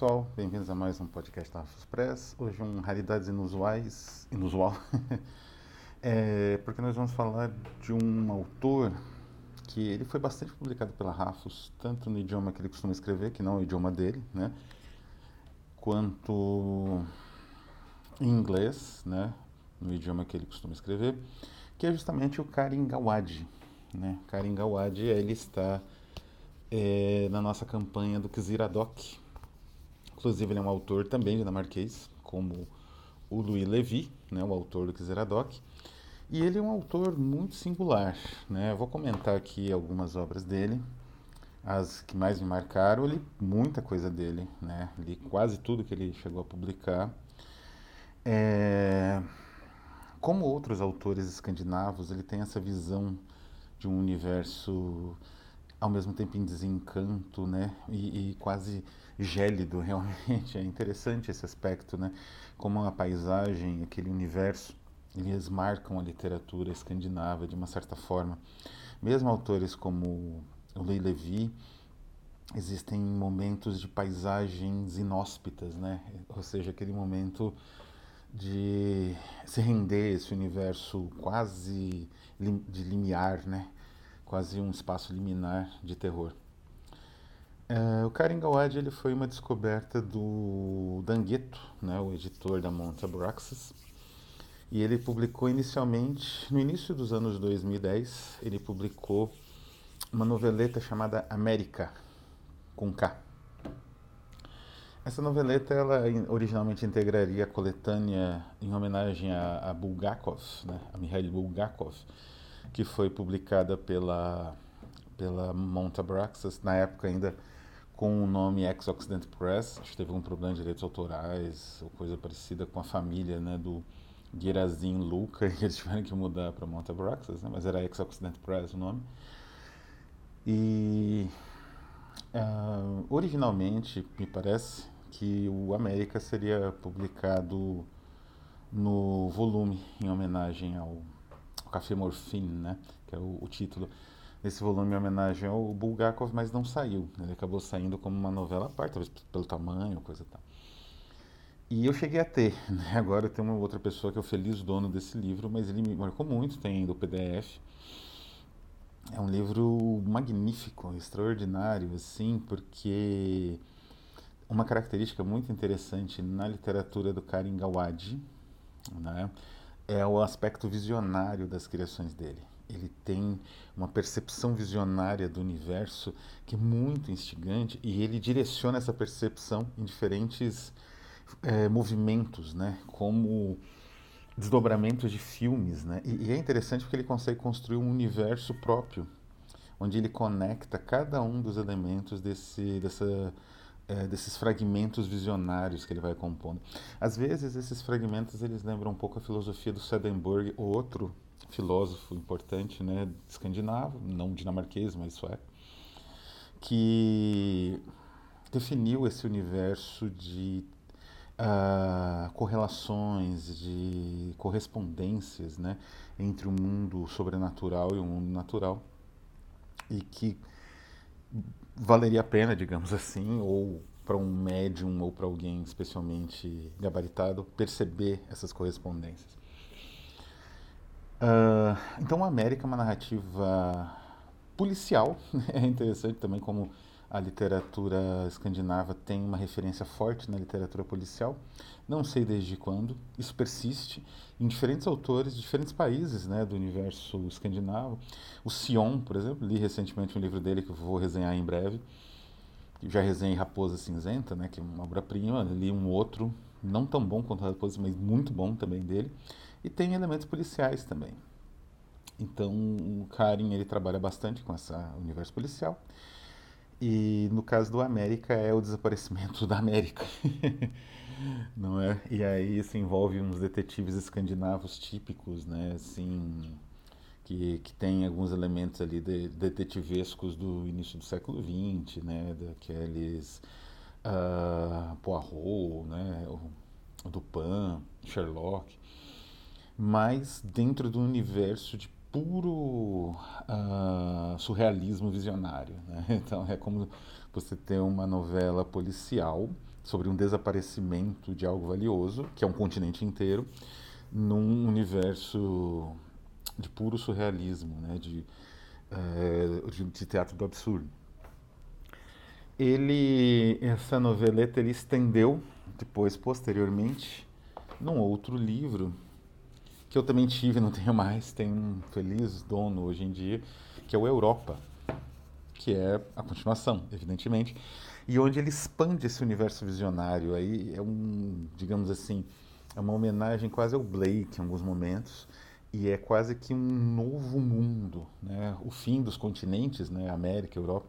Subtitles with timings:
[0.00, 2.34] pessoal, bem-vindos a mais um podcast da Rafus Press.
[2.38, 4.74] Hoje um Raridades Inusuais, inusual,
[6.00, 7.50] é, porque nós vamos falar
[7.82, 8.92] de um autor
[9.68, 13.42] que ele foi bastante publicado pela Rafus, tanto no idioma que ele costuma escrever, que
[13.42, 14.50] não é o idioma dele, né,
[15.76, 17.04] quanto
[18.18, 19.34] em inglês, né,
[19.78, 21.14] no idioma que ele costuma escrever,
[21.76, 23.46] que é justamente o Karim Gawad.
[23.92, 24.18] Né?
[24.28, 25.78] Karim Gawad, ele está
[26.70, 29.19] é, na nossa campanha do Kiziradoc.
[30.20, 32.68] Inclusive, ele é um autor também dinamarquês, como
[33.30, 35.58] o Louis Levy, né, o autor do Kiziradoc.
[36.28, 38.14] E ele é um autor muito singular.
[38.48, 38.70] Né?
[38.70, 40.78] Eu vou comentar aqui algumas obras dele,
[41.64, 43.04] as que mais me marcaram.
[43.04, 44.90] Eu li muita coisa dele, né?
[44.98, 47.10] li quase tudo que ele chegou a publicar.
[48.22, 49.22] É...
[50.20, 53.18] Como outros autores escandinavos, ele tem essa visão
[53.78, 55.16] de um universo
[55.80, 57.74] ao mesmo tempo em desencanto, né?
[57.88, 58.84] E, e, quase
[59.18, 60.58] gélido, realmente.
[60.58, 62.12] É interessante esse aspecto, né?
[62.58, 64.76] Como a paisagem, aquele universo,
[65.16, 68.38] eles marcam a literatura escandinava de uma certa forma.
[69.02, 71.50] Mesmo autores como o Lei Levi,
[72.54, 76.02] existem momentos de paisagens inóspitas, né?
[76.28, 77.54] Ou seja, aquele momento
[78.32, 79.16] de
[79.46, 83.68] se render esse universo quase de limiar, né?
[84.30, 86.30] Quase um espaço liminar de terror.
[87.68, 93.04] É, o Karim Gawad ele foi uma descoberta do Dangueto, né, o editor da Monte
[93.04, 93.74] Abraxas,
[94.70, 99.32] e ele publicou inicialmente, no início dos anos 2010, ele publicou
[100.12, 101.92] uma noveleta chamada América,
[102.76, 103.16] com K.
[105.04, 111.32] Essa noveleta, ela originalmente integraria a coletânea em homenagem a, a Bulgakov, né, a Mikhail
[111.32, 111.96] Bulgakov,
[112.72, 114.56] que foi publicada pela,
[115.16, 117.34] pela Montabraxas, na época ainda
[117.96, 122.16] com o nome Ex-Occident Press, acho que teve um problema de direitos autorais, ou coisa
[122.16, 123.84] parecida com a família né, do
[124.38, 128.78] Gerazin Luca, e eles tiveram que mudar para Montabraxas, né, mas era Ex-Occident Press o
[128.78, 129.02] nome.
[130.46, 131.28] E
[132.34, 137.84] uh, originalmente, me parece que o América seria publicado
[138.72, 141.02] no volume em homenagem ao
[141.70, 142.76] Café Morfim, né?
[143.06, 143.88] Que é o, o, título
[144.42, 147.08] desse volume em homenagem ao Bulgakov, mas não saiu.
[147.18, 150.40] Ele acabou saindo como uma novela à parte, talvez pelo tamanho, coisa tal.
[151.68, 152.92] E eu cheguei a ter, né?
[152.96, 155.94] agora tem uma outra pessoa que é o feliz dono desse livro, mas ele me
[155.94, 157.58] marcou muito, tem ainda o PDF.
[159.12, 163.58] É um livro magnífico, extraordinário, assim, porque
[164.48, 168.20] uma característica muito interessante na literatura do Karim Gawad,
[169.00, 169.30] né?
[169.90, 172.40] É o aspecto visionário das criações dele.
[172.68, 173.40] Ele tem
[173.76, 176.14] uma percepção visionária do universo
[176.46, 180.72] que é muito instigante e ele direciona essa percepção em diferentes
[181.42, 182.78] é, movimentos, né?
[182.86, 183.58] como
[184.38, 185.84] desdobramentos de filmes.
[185.84, 186.00] Né?
[186.04, 189.08] E, e é interessante porque ele consegue construir um universo próprio,
[189.80, 193.34] onde ele conecta cada um dos elementos desse, dessa
[193.90, 196.60] é, desses fragmentos visionários que ele vai compondo.
[197.00, 201.12] Às vezes esses fragmentos eles lembram um pouco a filosofia do Swedenborg, outro
[201.50, 205.42] filósofo importante, né, escandinavo, não dinamarquês, mas sueco,
[206.60, 207.82] que
[208.52, 210.64] definiu esse universo de
[211.36, 215.76] uh, correlações, de correspondências, né,
[216.16, 218.80] entre o mundo sobrenatural e o mundo natural,
[219.90, 220.38] e que
[221.76, 228.20] valeria a pena, digamos assim, ou para um médium ou para alguém especialmente gabaritado perceber
[228.28, 229.38] essas correspondências.
[231.20, 233.96] Uh, então, a América é uma narrativa
[234.56, 235.16] policial.
[235.52, 236.70] É interessante também como
[237.10, 241.36] a literatura escandinava tem uma referência forte na literatura policial.
[241.88, 242.96] Não sei desde quando.
[243.18, 244.00] Isso persiste
[244.38, 247.98] em diferentes autores de diferentes países né, do universo escandinavo.
[248.44, 251.80] O Sion, por exemplo, li recentemente um livro dele que eu vou resenhar em breve.
[252.80, 255.42] Já resenhei Raposa Cinzenta, né, que é uma obra-prima.
[255.42, 256.32] Li um outro,
[256.62, 259.10] não tão bom quanto Raposa, mas muito bom também dele.
[259.64, 261.12] E tem elementos policiais também.
[262.20, 265.76] Então, o Karin ele trabalha bastante com esse universo policial.
[266.80, 270.04] E no caso do América é o desaparecimento da América.
[271.54, 272.00] Não é?
[272.10, 275.72] E aí isso envolve uns detetives escandinavos típicos, né?
[275.74, 276.40] Assim,
[277.24, 282.34] que, que tem alguns elementos ali de, detetivescos do início do século XX, né?
[282.40, 283.42] Daqueles
[284.04, 286.26] uh, Poirot, né?
[287.04, 288.78] Dupin, Sherlock.
[289.76, 293.16] Mas dentro do universo de puro
[293.48, 295.74] uh, surrealismo visionário.
[295.88, 296.04] Né?
[296.24, 296.88] Então é como
[297.32, 299.48] você ter uma novela policial
[299.82, 303.46] sobre um desaparecimento de algo valioso, que é um continente inteiro,
[304.12, 305.94] num universo
[306.58, 308.24] de puro surrealismo, né, de,
[308.90, 310.88] é, de teatro do absurdo.
[312.58, 315.42] Ele, essa noveleta, ele estendeu
[315.78, 317.26] depois, posteriormente,
[317.80, 318.92] num outro livro
[319.90, 323.42] que eu também tive, não tenho mais, tem um feliz dono hoje em dia,
[323.88, 324.56] que é o Europa,
[325.52, 327.56] que é a continuação, evidentemente,
[328.06, 330.34] e onde ele expande esse universo visionário.
[330.34, 332.24] Aí é um, digamos assim,
[332.74, 335.28] é uma homenagem quase ao Blake em alguns momentos,
[335.72, 338.56] e é quase que um novo mundo, né?
[338.62, 340.08] O fim dos continentes, né?
[340.08, 340.86] América, Europa,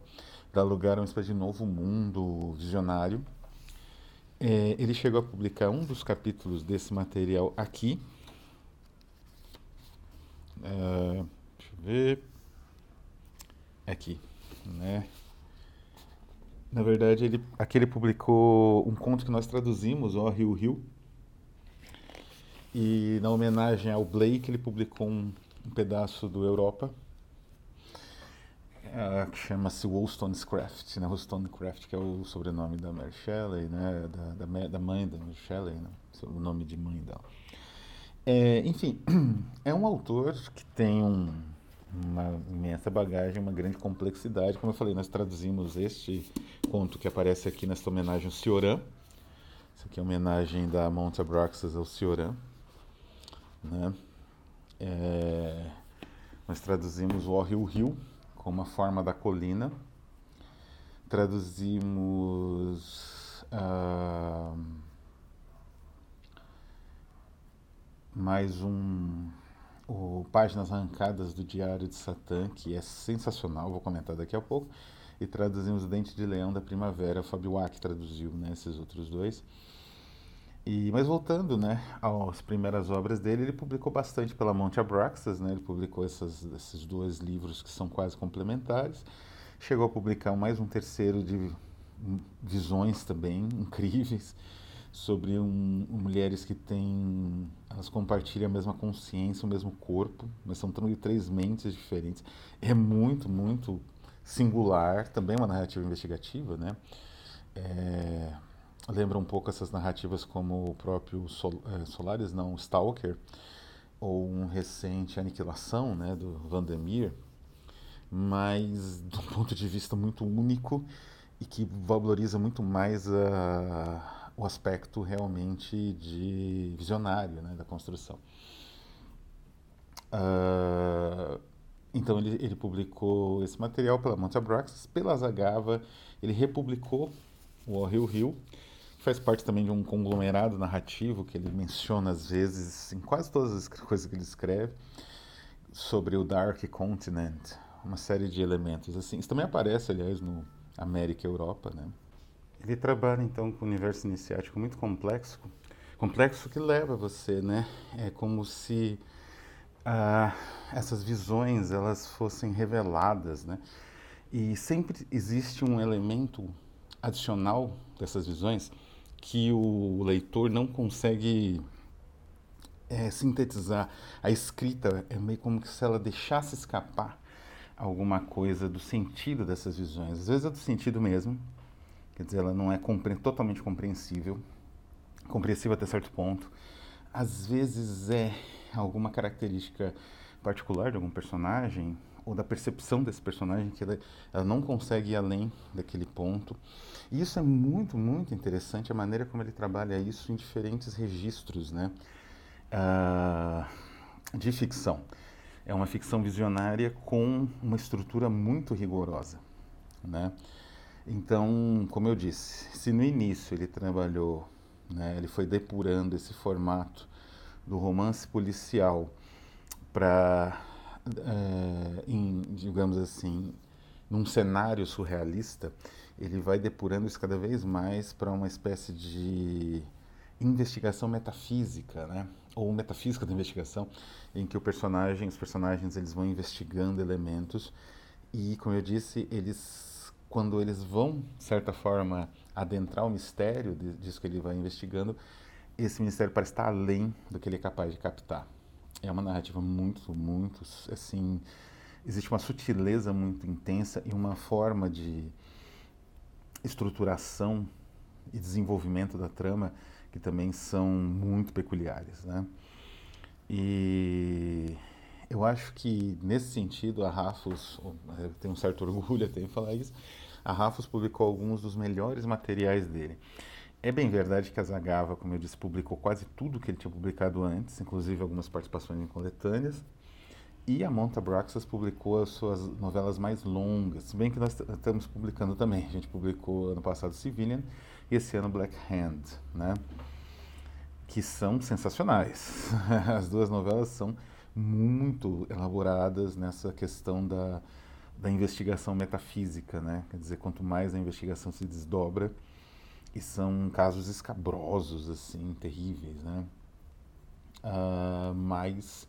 [0.52, 3.24] dá lugar a uma espécie de novo mundo visionário.
[4.40, 8.00] É, ele chegou a publicar um dos capítulos desse material aqui.
[10.62, 11.24] É,
[11.58, 12.22] deixa eu ver.
[13.86, 14.20] Aqui,
[14.64, 15.06] né?
[16.72, 20.82] Na verdade, ele, aqui ele publicou um conto que nós traduzimos, ó, Rio Rio,
[22.74, 25.30] e na homenagem ao Blake, ele publicou um,
[25.66, 26.90] um pedaço do Europa,
[28.86, 31.06] uh, que chama-se Wollstonecraft, né?
[31.06, 34.08] Wollstonecraft, que é o sobrenome da Mary Shelley, né?
[34.08, 35.90] da, da, da mãe da Mary Shelley, né?
[36.22, 37.22] o nome de mãe dela.
[38.24, 39.00] É, enfim,
[39.64, 41.34] é um autor que tem um,
[41.92, 44.58] uma imensa bagagem, uma grande complexidade.
[44.58, 46.24] Como eu falei, nós traduzimos este
[46.70, 48.80] conto que aparece aqui nesta homenagem ao Cioran.
[49.76, 52.36] Isso aqui é homenagem da Monte Abraxas ao Cioran.
[53.64, 53.92] Né?
[54.78, 55.70] É,
[56.46, 57.96] nós traduzimos o Rio Rio
[58.36, 59.72] como uma forma da colina.
[61.08, 61.82] Traduzimos
[63.52, 64.56] uh,
[68.14, 69.28] mais um
[69.88, 74.68] o Páginas Arrancadas do Diário de Satã, que é sensacional, vou comentar daqui a pouco.
[75.20, 79.42] E traduzimos Dente de Leão da Primavera, o Fabio Wack traduziu né, esses outros dois.
[80.64, 85.52] E, mas voltando né, às primeiras obras dele, ele publicou bastante pela Monte Abraxas, né,
[85.52, 89.04] ele publicou essas, esses dois livros que são quase complementares.
[89.58, 91.50] Chegou a publicar mais um terceiro de
[92.42, 94.34] visões também incríveis
[94.92, 100.70] sobre um, mulheres que têm elas compartilham a mesma consciência, o mesmo corpo, mas são
[100.94, 102.22] três mentes diferentes.
[102.60, 103.80] É muito, muito
[104.22, 106.76] singular, também uma narrativa investigativa, né?
[107.56, 108.32] É,
[108.88, 111.84] lembra um pouco essas narrativas como o próprio Sol, é,
[112.32, 113.16] não, Stalker,
[113.98, 117.12] ou um recente Aniquilação, né, do Vandermeer,
[118.10, 120.84] mas de um ponto de vista muito único
[121.40, 128.18] e que valoriza muito mais a, o aspecto realmente de visionário né, da construção.
[130.12, 131.40] Uh,
[131.94, 135.82] então ele, ele publicou esse material pela Monte Abraxas, pela Zagava,
[136.22, 137.12] ele republicou
[137.66, 138.36] o Rio Rio,
[138.98, 143.52] faz parte também de um conglomerado narrativo que ele menciona às vezes em quase todas
[143.52, 144.72] as coisas que ele escreve
[145.72, 149.18] sobre o Dark Continent, uma série de elementos assim.
[149.18, 150.46] Isso também aparece, aliás, no
[150.76, 151.88] América e Europa, né?
[152.64, 155.40] Ele trabalha então com o universo iniciático muito complexo,
[155.98, 157.66] complexo que leva você, né?
[157.98, 158.98] É como se
[159.84, 160.32] ah,
[160.72, 163.58] essas visões elas fossem reveladas, né?
[164.32, 166.48] E sempre existe um elemento
[167.02, 168.70] adicional dessas visões
[169.16, 171.60] que o leitor não consegue
[172.88, 173.88] é, sintetizar.
[174.22, 177.20] A escrita é meio como se ela deixasse escapar
[177.76, 180.20] alguma coisa do sentido dessas visões.
[180.20, 181.38] Às vezes é do sentido mesmo,
[182.22, 184.38] quer dizer, ela não é compre totalmente compreensível,
[185.28, 186.50] compreensível até certo ponto.
[187.12, 188.32] Às vezes é
[188.72, 189.92] alguma característica
[190.42, 193.98] particular de algum personagem ou da percepção desse personagem que ela,
[194.32, 196.56] ela não consegue ir além daquele ponto.
[197.10, 201.72] E isso é muito, muito interessante, a maneira como ele trabalha isso em diferentes registros
[201.72, 201.90] né?
[202.72, 205.00] Uh, de ficção.
[205.66, 209.38] É uma ficção visionária com uma estrutura muito rigorosa.
[210.02, 210.32] Né?
[211.06, 214.48] Então, como eu disse, se no início ele trabalhou,
[214.90, 217.08] né, ele foi depurando esse formato
[217.66, 219.10] do romance policial
[219.92, 220.60] para,
[221.18, 222.04] é,
[222.50, 223.52] digamos assim,
[224.08, 225.72] num cenário surrealista,
[226.18, 229.82] ele vai depurando isso cada vez mais para uma espécie de
[230.40, 232.26] investigação metafísica, né?
[232.54, 233.88] Ou metafísica da investigação,
[234.34, 237.72] em que o personagem, os personagens, eles vão investigando elementos
[238.32, 239.91] e, como eu disse, eles,
[240.32, 245.14] quando eles vão, de certa forma, adentrar o mistério disso que ele vai investigando,
[245.76, 248.46] esse mistério parece estar além do que ele é capaz de captar.
[249.02, 251.38] É uma narrativa muito, muito, assim,
[252.06, 255.30] existe uma sutileza muito intensa e uma forma de
[256.64, 257.68] estruturação
[258.32, 259.74] e desenvolvimento da trama
[260.10, 262.46] que também são muito peculiares, né?
[263.50, 264.78] E
[265.28, 267.78] eu acho que nesse sentido a Rafos,
[268.18, 269.92] eu tenho um certo orgulho até em falar isso,
[270.44, 273.18] a Rafos publicou alguns dos melhores materiais dele.
[273.82, 276.90] É bem verdade que a Zagava, como eu disse, publicou quase tudo que ele tinha
[276.90, 279.84] publicado antes, inclusive algumas participações em coletâneas.
[280.64, 285.08] E a Monta Braxas publicou as suas novelas mais longas, se bem que nós estamos
[285.08, 285.84] publicando também.
[285.84, 287.62] A gente publicou ano passado Civilian
[288.08, 289.22] e esse ano Black Hand,
[289.52, 289.74] né?
[291.12, 292.70] que são sensacionais.
[293.06, 294.16] As duas novelas são
[294.56, 297.60] muito elaboradas nessa questão da,
[298.22, 300.04] da investigação metafísica, né?
[300.08, 302.32] Quer dizer, quanto mais a investigação se desdobra,
[303.12, 306.44] e são casos escabrosos, assim, terríveis, né?
[307.64, 309.06] Uh, mais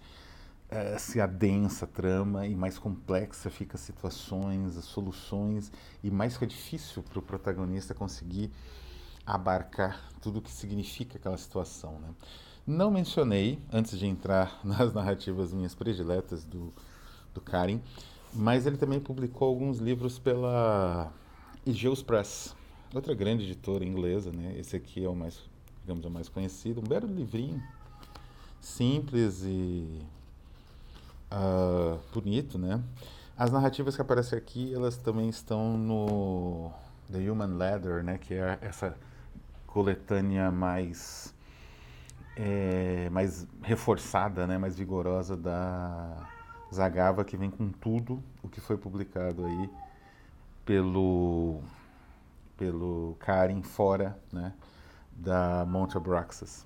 [0.72, 5.72] uh, se adensa a trama e mais complexa fica as situações, as soluções,
[6.04, 8.52] e mais fica difícil para o protagonista conseguir
[9.26, 12.10] abarcar tudo o que significa aquela situação, né?
[12.66, 16.74] Não mencionei, antes de entrar nas narrativas minhas prediletas do,
[17.34, 17.82] do Karin,
[18.36, 21.12] mas ele também publicou alguns livros pela
[21.66, 22.56] Egeus Press,
[22.94, 24.56] outra grande editora inglesa, né?
[24.58, 25.40] Esse aqui é o mais,
[25.82, 27.62] digamos, é o mais conhecido, um belo livrinho,
[28.60, 30.00] simples e
[31.32, 32.82] uh, bonito, né?
[33.38, 36.72] As narrativas que aparecem aqui, elas também estão no
[37.12, 38.18] The Human Ladder, né?
[38.18, 38.96] Que é essa
[39.66, 41.34] coletânea mais
[42.36, 44.58] é, mais reforçada, né?
[44.58, 46.30] Mais vigorosa da
[46.74, 49.70] Zagava, que vem com tudo o que foi publicado aí
[50.66, 51.62] pelo
[52.58, 54.54] pelo Karin fora né,
[55.12, 56.66] da Monte Abraxas.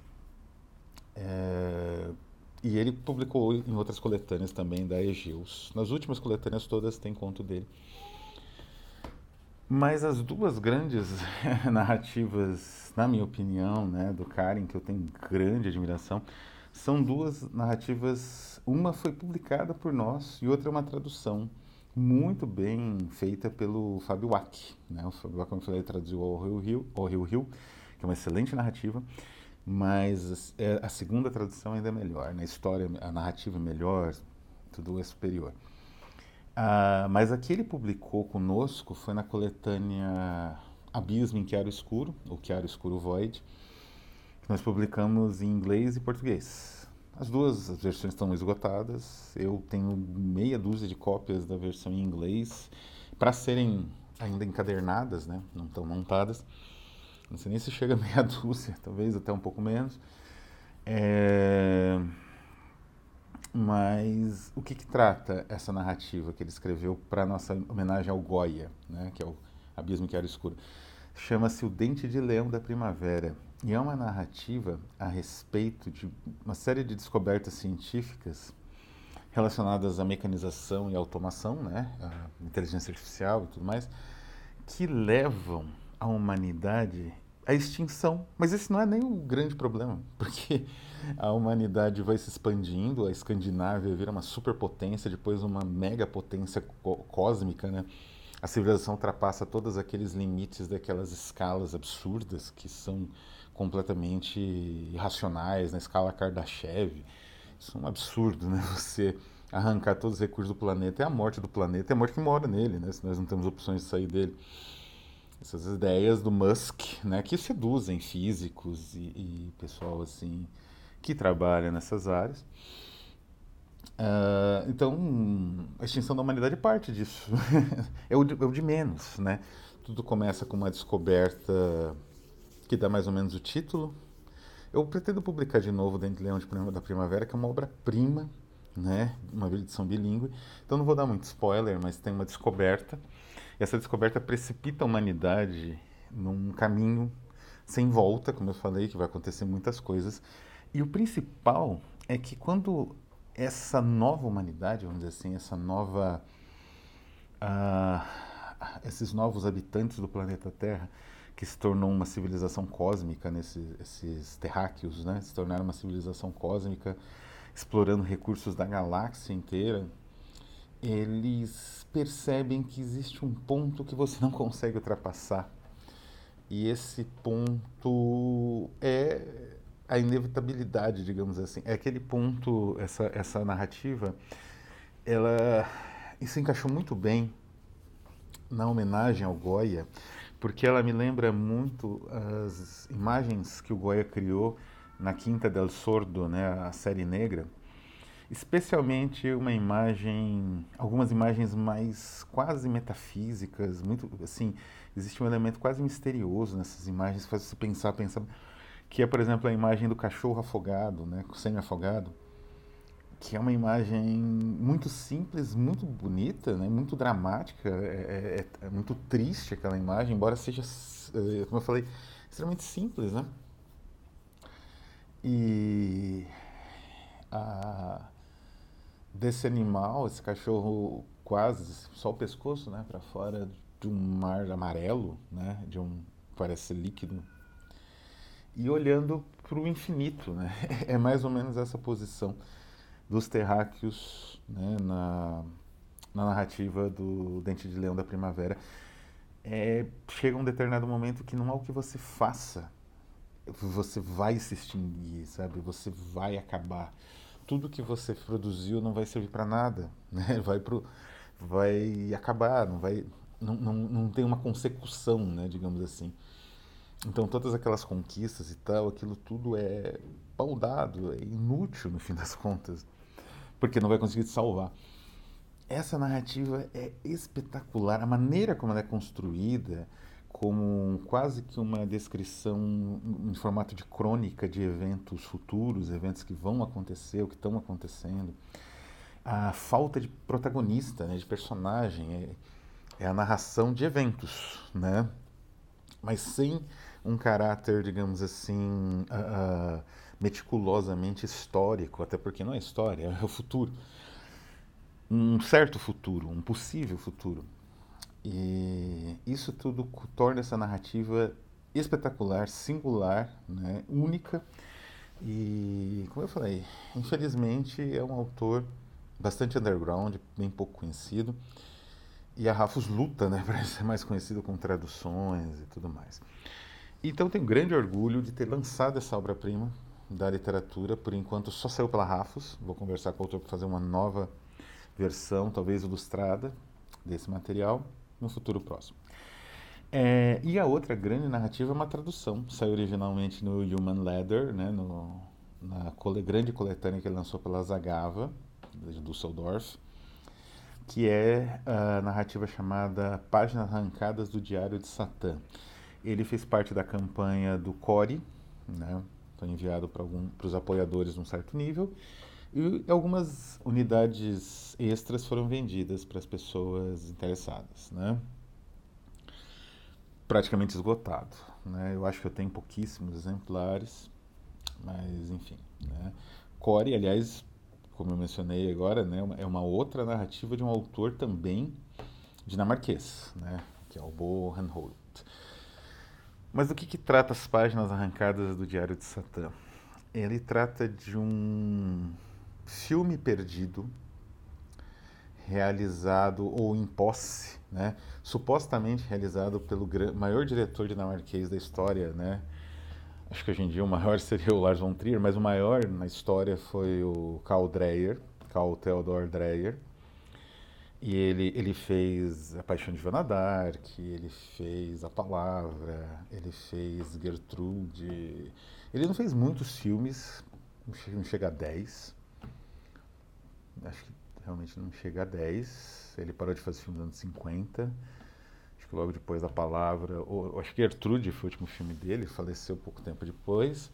[1.15, 2.09] É,
[2.63, 5.71] e ele publicou em outras coletâneas também da Egeus.
[5.75, 7.67] Nas últimas coletâneas todas tem conto dele.
[9.69, 11.07] Mas as duas grandes
[11.69, 16.21] narrativas, na minha opinião, né, do Karen, que eu tenho grande admiração,
[16.77, 18.61] são duas narrativas.
[18.65, 21.49] Uma foi publicada por nós e outra é uma tradução
[21.95, 24.75] muito bem feita pelo Fábio Wack.
[24.89, 25.05] Né?
[25.05, 27.47] O Fábio Wack, como eu falei, traduziu o Rio Rio, o Rio Rio,
[27.97, 29.01] que é uma excelente narrativa,
[29.65, 32.27] mas é, a segunda tradução ainda é melhor.
[32.27, 32.43] Na né?
[32.43, 34.13] história, a narrativa é melhor,
[34.71, 35.53] tudo é superior.
[36.55, 40.57] Ah, mas aqui ele publicou conosco foi na coletânea
[40.93, 43.43] Abismo em Chiaro Escuro, ou Chiaro Escuro Void, que
[44.47, 46.87] nós publicamos em inglês e português.
[47.19, 49.35] As duas versões estão esgotadas.
[49.35, 52.69] Eu tenho meia dúzia de cópias da versão em inglês
[53.19, 53.89] para serem
[54.19, 55.41] ainda encadernadas, né?
[55.53, 56.45] Não estão montadas.
[57.29, 59.99] Não sei nem se chega a meia dúzia, talvez até um pouco menos.
[60.85, 61.99] É...
[63.51, 68.71] Mas o que, que, trata essa narrativa que ele escreveu para nossa homenagem ao Goya,
[68.87, 69.11] né?
[69.13, 69.35] Que é o
[69.75, 70.55] Abismo que era escuro?
[71.15, 76.09] Chama-se O Dente de Leão da Primavera e é uma narrativa a respeito de
[76.45, 78.53] uma série de descobertas científicas
[79.31, 83.89] relacionadas à mecanização e automação, né, a inteligência artificial e tudo mais,
[84.65, 85.65] que levam
[85.99, 87.11] a humanidade
[87.45, 88.27] à extinção.
[88.37, 90.65] Mas esse não é nem o grande problema, porque
[91.17, 96.63] a humanidade vai se expandindo, a Escandinávia vira uma superpotência, depois uma megapotência
[97.09, 97.85] cósmica, né?
[98.39, 103.09] A civilização ultrapassa todos aqueles limites daquelas escalas absurdas que são
[103.57, 107.03] completamente irracionais na escala Kardashev.
[107.59, 108.61] Isso é um absurdo, né?
[108.77, 109.17] Você
[109.51, 112.19] arrancar todos os recursos do planeta é a morte do planeta, é a morte que
[112.19, 112.91] mora nele, né?
[112.91, 114.37] Se nós não temos opções de sair dele.
[115.41, 117.21] Essas ideias do Musk, né?
[117.23, 120.47] Que seduzem físicos e, e pessoal assim
[121.01, 122.45] que trabalha nessas áreas.
[123.97, 127.31] Uh, então, a extinção da humanidade é parte disso.
[128.07, 129.39] é, o de, é o de menos, né?
[129.83, 131.95] Tudo começa com uma descoberta
[132.67, 133.95] que dá mais ou menos o título.
[134.73, 138.29] Eu pretendo publicar de novo Dente Leão de da Primavera, que é uma obra-prima,
[138.75, 139.15] né?
[139.31, 140.31] uma edição bilíngue.
[140.65, 142.99] Então não vou dar muito spoiler, mas tem uma descoberta.
[143.59, 145.79] E essa descoberta precipita a humanidade
[146.11, 147.11] num caminho
[147.65, 150.21] sem volta, como eu falei, que vai acontecer muitas coisas.
[150.73, 152.95] E o principal é que quando
[153.33, 156.21] essa nova humanidade, vamos dizer assim, essa nova.
[157.41, 158.27] Uh,
[158.83, 160.89] esses novos habitantes do planeta Terra,
[161.37, 165.21] que se tornou uma civilização cósmica, nesses esses terráqueos, né?
[165.21, 166.97] se tornaram uma civilização cósmica,
[167.55, 169.85] explorando recursos da galáxia inteira,
[170.81, 175.47] eles percebem que existe um ponto que você não consegue ultrapassar.
[176.49, 179.21] E esse ponto é
[179.87, 181.61] a inevitabilidade, digamos assim.
[181.65, 184.15] É aquele ponto, essa, essa narrativa,
[185.05, 185.69] ela
[186.25, 187.31] se encaixou muito bem
[188.49, 189.87] na homenagem ao Goya,
[190.39, 194.57] porque ela me lembra muito as imagens que o Goya criou
[194.99, 197.47] na Quinta del Sordo, né, a série negra,
[198.29, 204.53] especialmente uma imagem, algumas imagens mais quase metafísicas, muito assim,
[204.95, 208.21] existe um elemento quase misterioso nessas imagens, faz você pensar, pensar,
[208.89, 212.13] que é, por exemplo, a imagem do cachorro afogado, né, semi-afogado,
[213.19, 218.93] que é uma imagem muito simples, muito bonita, né, muito dramática, é, é, é muito
[219.09, 221.85] triste aquela imagem, embora seja, eh, como eu falei,
[222.29, 223.25] extremamente simples, né?
[225.23, 226.27] E
[227.31, 228.01] a,
[229.13, 233.49] desse animal, esse cachorro quase só o pescoço, né, para fora
[233.81, 236.01] de um mar amarelo, né, de um
[236.35, 237.21] parece líquido,
[238.55, 240.51] e olhando para o infinito, né?
[240.87, 242.35] É mais ou menos essa posição
[243.09, 245.43] dos terráqueos né, na,
[246.13, 248.57] na narrativa do Dente de Leão da Primavera.
[249.43, 252.69] É, chega um determinado momento que não há o que você faça,
[253.45, 255.59] você vai se extinguir, sabe?
[255.61, 256.93] Você vai acabar.
[257.45, 260.41] Tudo que você produziu não vai servir para nada, né?
[260.43, 260.83] Vai pro,
[261.39, 263.05] vai acabar, não vai,
[263.39, 265.47] não, não, não tem uma consecução, né?
[265.47, 266.11] Digamos assim.
[267.05, 269.97] Então todas aquelas conquistas e tal, aquilo tudo é
[270.35, 272.85] paudado, é inútil no fim das contas
[273.59, 274.71] porque não vai conseguir te salvar.
[275.69, 279.87] Essa narrativa é espetacular, a maneira como ela é construída,
[280.29, 286.63] como quase que uma descrição em formato de crônica de eventos futuros, eventos que vão
[286.63, 288.33] acontecer, ou que estão acontecendo.
[289.25, 292.29] A falta de protagonista, né, de personagem, é,
[293.03, 295.09] é a narração de eventos, né?
[296.01, 296.63] mas sem
[297.03, 299.83] um caráter, digamos assim, uh, uh,
[300.19, 303.71] meticulosamente histórico, até porque não é história, é o futuro.
[305.09, 307.45] Um certo futuro, um possível futuro.
[308.25, 311.33] E isso tudo torna essa narrativa
[311.73, 314.43] espetacular, singular, né, única.
[315.21, 316.63] E, como eu falei,
[316.95, 318.65] infelizmente é um autor
[319.19, 321.33] bastante underground, bem pouco conhecido.
[322.35, 326.21] E a Rafus luta né, para ser mais conhecido com traduções e tudo mais.
[327.03, 329.71] Então tenho grande orgulho de ter lançado essa obra-prima
[330.09, 332.57] da literatura, por enquanto só saiu pela Rafos.
[332.61, 334.29] Vou conversar com o autor para fazer uma nova
[334.97, 336.51] versão, talvez ilustrada,
[337.05, 337.83] desse material
[338.19, 338.97] no futuro próximo.
[339.91, 342.45] É, e a outra grande narrativa é uma tradução.
[342.49, 345.21] Saiu originalmente no Human Leather, né, no,
[345.61, 348.31] na cole, grande coletânea que ele lançou pela Zagava,
[348.73, 349.77] de Düsseldorf,
[350.87, 355.37] que é a narrativa chamada Páginas Arrancadas do Diário de Satã.
[356.03, 358.21] Ele fez parte da campanha do CORE,
[358.67, 359.01] né,
[359.37, 361.93] foi enviado para os apoiadores num certo nível,
[362.53, 368.19] e algumas unidades extras foram vendidas para as pessoas interessadas, né?
[370.27, 371.93] Praticamente esgotado, né?
[371.95, 374.09] Eu acho que eu tenho pouquíssimos exemplares,
[374.83, 376.11] mas enfim, né?
[376.59, 377.45] Core, aliás,
[377.97, 381.73] como eu mencionei agora, né, é uma outra narrativa de um autor também
[382.45, 384.93] dinamarquês, né, que é o Bo Hanholt.
[386.57, 389.51] Mas do que, que trata as páginas arrancadas do Diário de Satã?
[390.11, 392.11] Ele trata de um
[392.65, 393.87] filme perdido
[395.45, 397.95] realizado ou em posse, né?
[398.23, 402.41] supostamente realizado pelo maior diretor dinamarquês da história, né?
[403.29, 405.85] Acho que hoje em dia o maior seria o Lars von Trier, mas o maior
[405.85, 409.77] na história foi o Karl Dreyer, Karl Theodor Dreyer,
[411.01, 417.13] e ele, ele fez A Paixão de Joana d'Arc, ele fez A Palavra, ele fez
[417.21, 418.51] Gertrude.
[418.93, 420.43] Ele não fez muitos filmes,
[421.07, 422.15] não chega a 10.
[423.85, 424.11] Acho que
[424.43, 426.15] realmente não chega a 10.
[426.17, 427.83] Ele parou de fazer filme nos anos 50.
[428.77, 430.19] Acho que logo depois da Palavra.
[430.21, 433.91] Ou, acho que Gertrude foi o último filme dele, faleceu pouco tempo depois.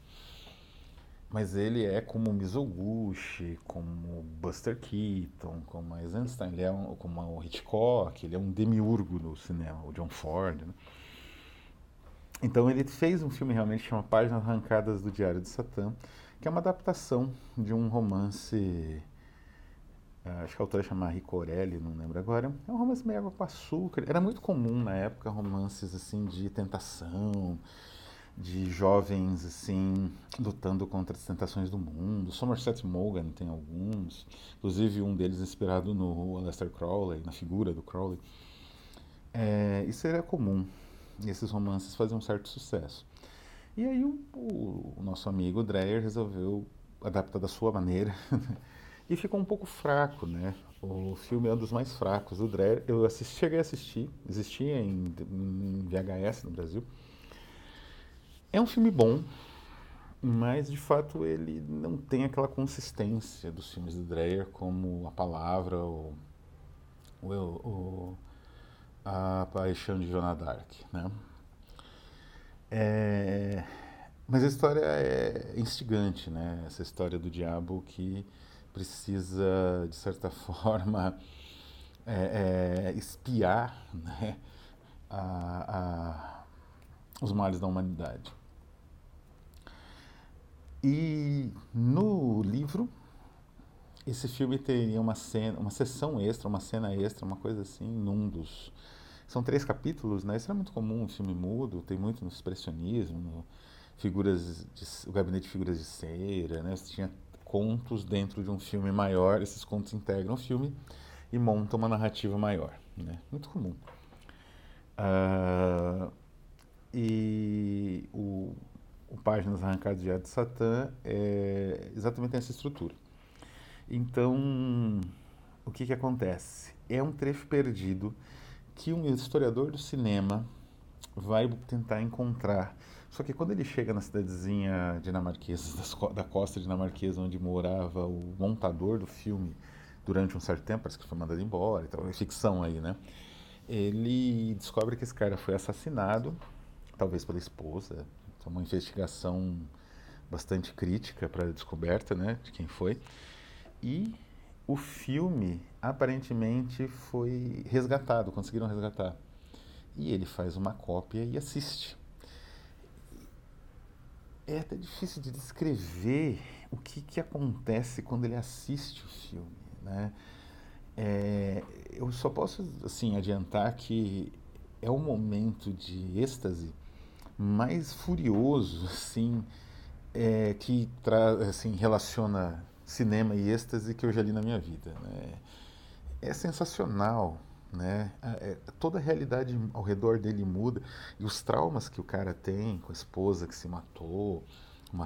[1.34, 7.44] Mas ele é como Mizoguchi, como Buster Keaton, como Eisenstein, ele é um, como o
[7.44, 10.62] Hitchcock, ele é um demiurgo do cinema, o John Ford.
[10.62, 10.74] Né?
[12.44, 15.92] Então ele fez um filme realmente que chama Páginas Arrancadas do Diário de Satã,
[16.40, 19.02] que é uma adaptação de um romance,
[20.24, 23.32] ah, acho que a autora chama Ricorelli, não lembro agora, é um romance meio água
[23.32, 24.04] com açúcar.
[24.08, 27.58] Era muito comum na época romances assim de tentação,
[28.38, 32.32] de jovens assim lutando contra as tentações do mundo.
[32.32, 34.26] Somerset Maugham tem alguns,
[34.58, 38.20] inclusive um deles inspirado no Aleister Crowley, na figura do Crowley.
[39.34, 40.66] É, isso era comum.
[41.24, 43.06] E esses romances faziam um certo sucesso.
[43.78, 46.66] E aí o, o, o nosso amigo Dreyer resolveu
[47.02, 48.14] adaptar da sua maneira
[49.10, 50.56] e ficou um pouco fraco, né?
[50.82, 52.84] O filme é um dos mais fracos do Dreyer.
[52.88, 56.84] Eu assisti, cheguei a assistir, existia em, em VHS no Brasil.
[58.54, 59.24] É um filme bom,
[60.22, 65.78] mas de fato ele não tem aquela consistência dos filmes do Dreyer como A Palavra
[65.78, 66.14] ou,
[67.20, 68.18] ou, ou
[69.04, 71.12] A Paixão de Joana Dark, né?
[72.70, 73.64] É,
[74.28, 76.64] mas a história é instigante, né?
[76.68, 78.24] Essa história do diabo que
[78.72, 81.18] precisa, de certa forma,
[82.06, 84.38] é, é, espiar né?
[85.10, 86.44] a, a,
[87.20, 88.32] os males da humanidade.
[90.84, 92.90] E no livro,
[94.06, 98.28] esse filme teria uma cena, uma sessão extra, uma cena extra, uma coisa assim, num
[98.28, 98.72] dos.
[99.28, 100.36] São três capítulos, né?
[100.36, 103.46] Isso é muito comum, um filme mudo, tem muito no expressionismo, no
[103.98, 106.76] figuras de, o gabinete de figuras de cera, né?
[106.76, 107.12] Você tinha
[107.46, 110.76] contos dentro de um filme maior, esses contos integram o filme
[111.32, 113.22] e montam uma narrativa maior, né?
[113.32, 113.74] Muito comum.
[114.98, 116.12] Uh,
[116.94, 118.56] e o,
[119.14, 122.96] o Páginas Arrancadas de de Satã é exatamente essa estrutura.
[123.90, 125.00] Então,
[125.64, 126.74] o que, que acontece?
[126.90, 128.14] É um trecho perdido
[128.76, 130.46] que um historiador do cinema
[131.16, 132.76] vai tentar encontrar.
[133.12, 135.78] Só que quando ele chega na cidadezinha dinamarquesa,
[136.14, 139.56] da costa dinamarquesa, onde morava o montador do filme
[140.04, 142.96] durante um certo tempo, parece que foi mandado embora, então é ficção aí, né?
[143.70, 146.36] Ele descobre que esse cara foi assassinado,
[146.98, 148.06] talvez pela esposa,
[148.44, 149.58] então uma investigação
[150.30, 153.00] bastante crítica para a descoberta, né, de quem foi.
[153.82, 154.14] E
[154.68, 159.16] o filme aparentemente foi resgatado, conseguiram resgatar.
[159.96, 161.98] E ele faz uma cópia e assiste.
[164.46, 170.12] É até difícil de descrever o que, que acontece quando ele assiste o filme, né?
[170.96, 174.32] É, eu só posso assim adiantar que
[174.82, 176.74] é um momento de êxtase
[177.38, 179.44] mais furioso, assim,
[180.14, 184.94] é, que tra assim, relaciona cinema e êxtase que eu já li na minha vida.
[185.02, 185.34] Né?
[186.22, 187.38] É sensacional,
[187.72, 188.12] né?
[188.22, 190.82] É, toda a realidade ao redor dele muda
[191.20, 194.44] e os traumas que o cara tem com a esposa que se matou,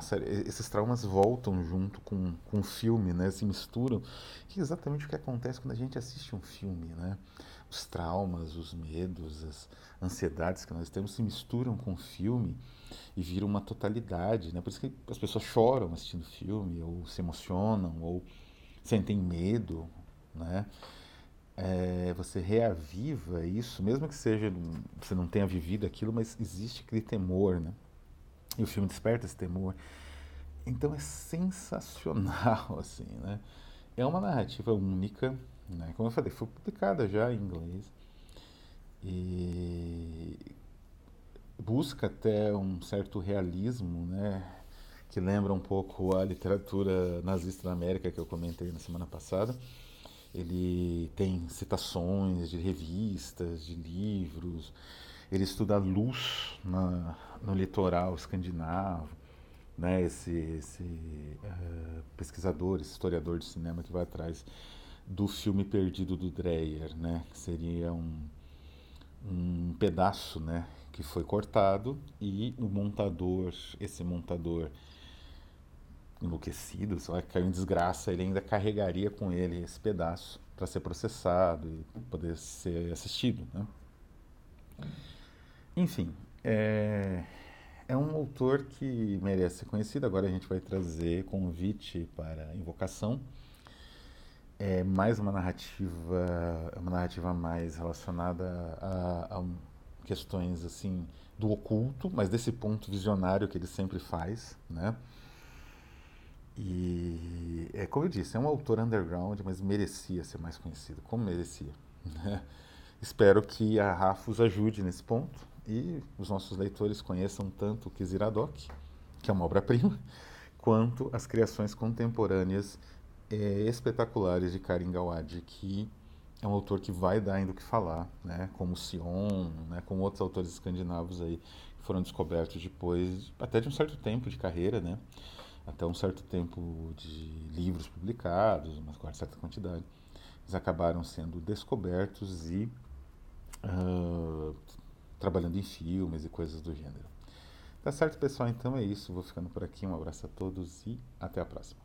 [0.02, 3.32] série, esses traumas voltam junto com, com o filme, né?
[3.32, 4.02] Se misturam,
[4.50, 7.18] que é exatamente o que acontece quando a gente assiste um filme, né?
[7.70, 9.70] Os traumas, os medos, as
[10.02, 12.56] ansiedades que nós temos se misturam com o filme
[13.16, 14.62] e viram uma totalidade, né?
[14.62, 18.24] Por isso que as pessoas choram assistindo o filme, ou se emocionam, ou
[18.84, 19.90] sentem medo,
[20.34, 20.66] né?
[21.58, 24.54] É, você reaviva isso, mesmo que seja
[25.02, 27.74] você não tenha vivido aquilo, mas existe aquele temor, né?
[28.58, 29.76] E o filme desperta esse temor.
[30.66, 33.40] Então é sensacional, assim, né?
[33.96, 35.36] É uma narrativa única,
[35.70, 35.94] né?
[35.96, 37.86] Como eu falei, foi publicada já em inglês.
[39.04, 40.38] E
[41.58, 44.44] busca até um certo realismo, né?
[45.10, 49.58] Que lembra um pouco a literatura nazista da América que eu comentei na semana passada.
[50.34, 54.74] Ele tem citações de revistas, de livros,
[55.32, 59.10] ele estuda a luz na, no litoral escandinavo,
[59.78, 60.02] né?
[60.02, 64.46] esse, esse uh, pesquisador, esse historiador de cinema que vai atrás
[65.08, 67.24] do filme perdido do Dreyer, né?
[67.32, 68.14] que seria um,
[69.26, 70.68] um pedaço né?
[70.92, 74.70] que foi cortado e o montador, esse montador
[76.22, 80.80] enlouquecido, sei que caiu em desgraça, ele ainda carregaria com ele esse pedaço para ser
[80.80, 83.48] processado e poder ser assistido.
[83.54, 83.68] Né?
[85.76, 86.12] Enfim,
[86.44, 87.24] é,
[87.88, 90.06] é um autor que merece ser conhecido.
[90.06, 93.22] Agora a gente vai trazer convite para Invocação.
[94.60, 99.46] É mais uma narrativa, uma narrativa mais relacionada a, a
[100.04, 104.96] questões assim do oculto, mas desse ponto visionário que ele sempre faz, né?
[106.58, 111.24] E é como eu disse, é um autor underground, mas merecia ser mais conhecido, como
[111.24, 111.72] merecia.
[112.24, 112.42] Né?
[113.00, 118.70] Espero que a Rafos ajude nesse ponto e os nossos leitores conheçam tanto o Kiziradok,
[119.22, 120.00] que é uma obra-prima,
[120.58, 122.80] quanto as criações contemporâneas
[123.30, 123.36] é,
[123.68, 125.90] espetaculares de Karim Gawad, que
[126.42, 128.50] é um autor que vai dar ainda o que falar, né?
[128.54, 129.82] como Sion, né?
[129.86, 131.38] como outros autores escandinavos aí
[131.80, 134.98] que foram descobertos depois, até de um certo tempo de carreira, né?
[135.66, 139.84] até um certo tempo de livros publicados, uma certa quantidade,
[140.44, 142.72] eles acabaram sendo descobertos e
[143.66, 144.56] uh,
[145.20, 147.06] trabalhando em filmes e coisas do gênero.
[147.84, 148.48] Tá certo, pessoal?
[148.48, 149.12] Então é isso.
[149.12, 149.86] Vou ficando por aqui.
[149.86, 151.76] Um abraço a todos e até a próxima.